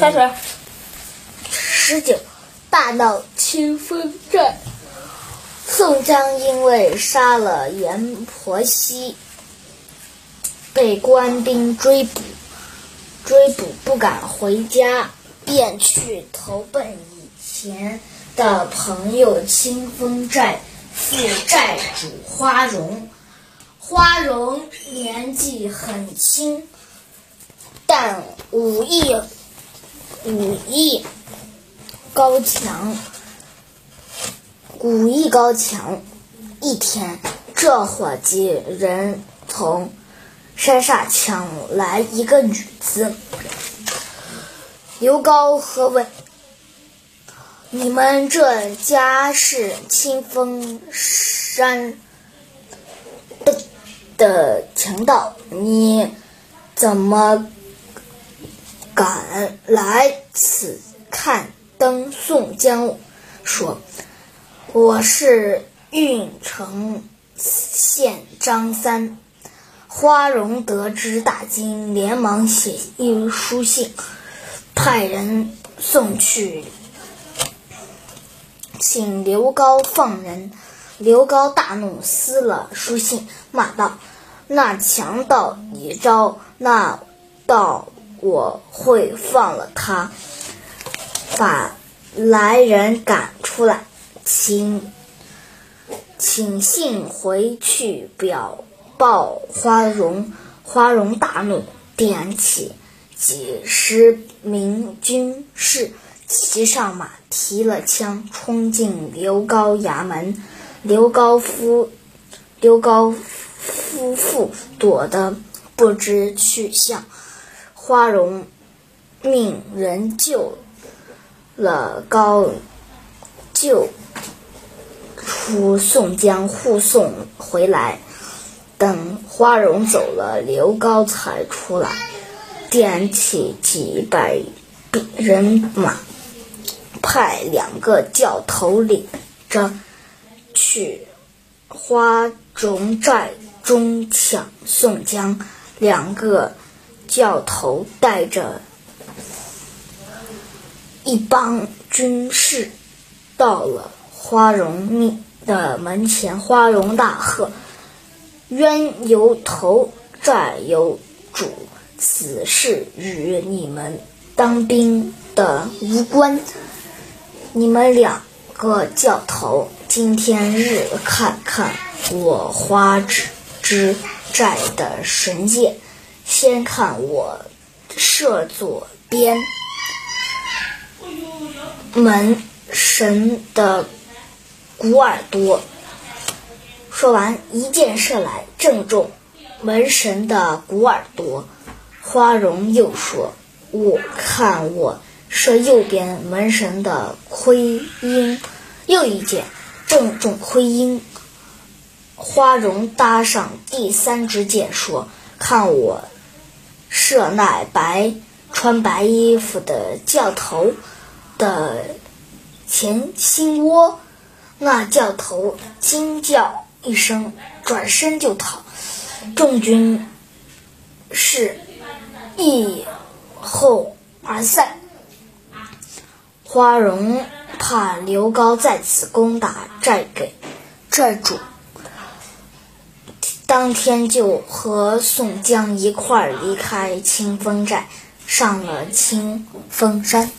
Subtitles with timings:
[0.00, 0.30] 开始。
[1.50, 2.18] 十九，
[2.70, 4.56] 大闹清风寨。
[5.66, 9.16] 宋江因为杀了阎婆惜，
[10.72, 12.20] 被官兵追捕，
[13.24, 15.10] 追捕不敢回家，
[15.44, 18.00] 便去投奔以前
[18.36, 20.60] 的朋友清风寨
[20.94, 23.08] 副寨主花荣。
[23.78, 26.68] 花荣年纪很轻，
[27.86, 29.16] 但武艺
[30.24, 31.04] 武艺
[32.14, 32.96] 高强，
[34.78, 36.00] 武艺高强。
[36.60, 37.18] 一天，
[37.56, 39.92] 这伙计人从
[40.54, 43.12] 山上抢来一个女子。
[45.00, 46.06] 刘高喝问
[47.70, 51.98] ：“你们这家是清风山
[54.16, 56.14] 的强盗，你
[56.76, 57.48] 怎么
[59.02, 62.96] 敢来此看灯？”宋江
[63.42, 63.80] 说
[64.72, 67.02] ：“我是郓城
[67.36, 69.18] 县张三。”
[69.88, 73.92] 花荣得知大惊，连忙写一书信，
[74.74, 76.64] 派人送去，
[78.78, 80.52] 请刘高放人。
[80.98, 83.98] 刘高大怒，撕了书信，骂道
[84.46, 87.00] ：“那强盗一招，那
[87.44, 87.88] 到
[88.22, 90.10] 我会放了他。”
[91.38, 91.76] 把
[92.14, 93.84] 来人赶出来，
[94.24, 94.92] 请
[96.18, 98.64] 请信回去表
[98.96, 100.32] 报花荣。
[100.62, 101.64] 花荣大怒，
[101.96, 102.72] 点起
[103.16, 105.90] 几十名军士，
[106.26, 110.42] 骑上马，提了枪，冲进刘高衙门。
[110.82, 111.90] 刘高夫
[112.60, 113.14] 刘高
[113.58, 115.36] 夫妇躲得
[115.76, 117.04] 不知去向。
[117.84, 118.46] 花荣
[119.22, 120.56] 命人救
[121.56, 122.48] 了高，
[123.52, 123.88] 救
[125.16, 127.98] 出宋江，护送回来。
[128.78, 131.90] 等花荣走了，刘高才出来，
[132.70, 134.40] 点起几百
[135.16, 135.96] 人马，
[137.02, 139.08] 派两个教头领
[139.50, 139.72] 着
[140.54, 141.08] 去
[141.66, 143.32] 花荣寨
[143.64, 145.40] 中抢宋江。
[145.80, 146.52] 两个
[147.12, 148.62] 教头带着
[151.04, 152.70] 一帮军士
[153.36, 157.50] 到了花荣的门前，花荣大喝。
[158.48, 159.92] 冤有头，
[160.22, 160.98] 债有
[161.34, 161.52] 主，
[161.98, 164.00] 此事与你们
[164.34, 166.40] 当兵的无关。
[167.52, 168.22] 你们两
[168.56, 171.74] 个教头，今天日看看
[172.10, 173.24] 我花之
[173.60, 173.94] 之
[174.32, 175.76] 寨的神箭。
[176.42, 177.40] 先看我
[177.96, 179.38] 射左边
[181.94, 182.42] 门
[182.72, 183.86] 神的
[184.76, 185.60] 古耳朵。
[186.90, 189.12] 说完，一箭射来，正中
[189.60, 191.46] 门神的古耳朵。
[192.00, 193.34] 花荣又说
[193.70, 198.40] ：“我看我射右边门神的盔缨。”
[198.86, 199.44] 又一箭
[199.86, 201.00] 正中盔缨。
[202.16, 205.06] 花荣搭上第三支箭，说
[205.38, 206.02] ：“看我
[207.12, 208.14] 射那白
[208.54, 210.72] 穿白衣服的教头
[211.36, 211.84] 的
[212.66, 214.00] 前心窝。”
[214.58, 216.64] 那教头惊叫。
[216.84, 217.32] 一声，
[217.64, 218.58] 转身就逃，
[219.36, 220.08] 众军
[221.12, 221.60] 士
[222.36, 222.84] 一
[223.40, 224.80] 后而散。
[226.42, 227.24] 花荣
[227.56, 230.34] 怕刘高再次攻打寨给
[230.90, 231.38] 寨主，
[233.52, 237.86] 当天就和宋江一块儿离开清风寨，
[238.26, 240.30] 上了清风山。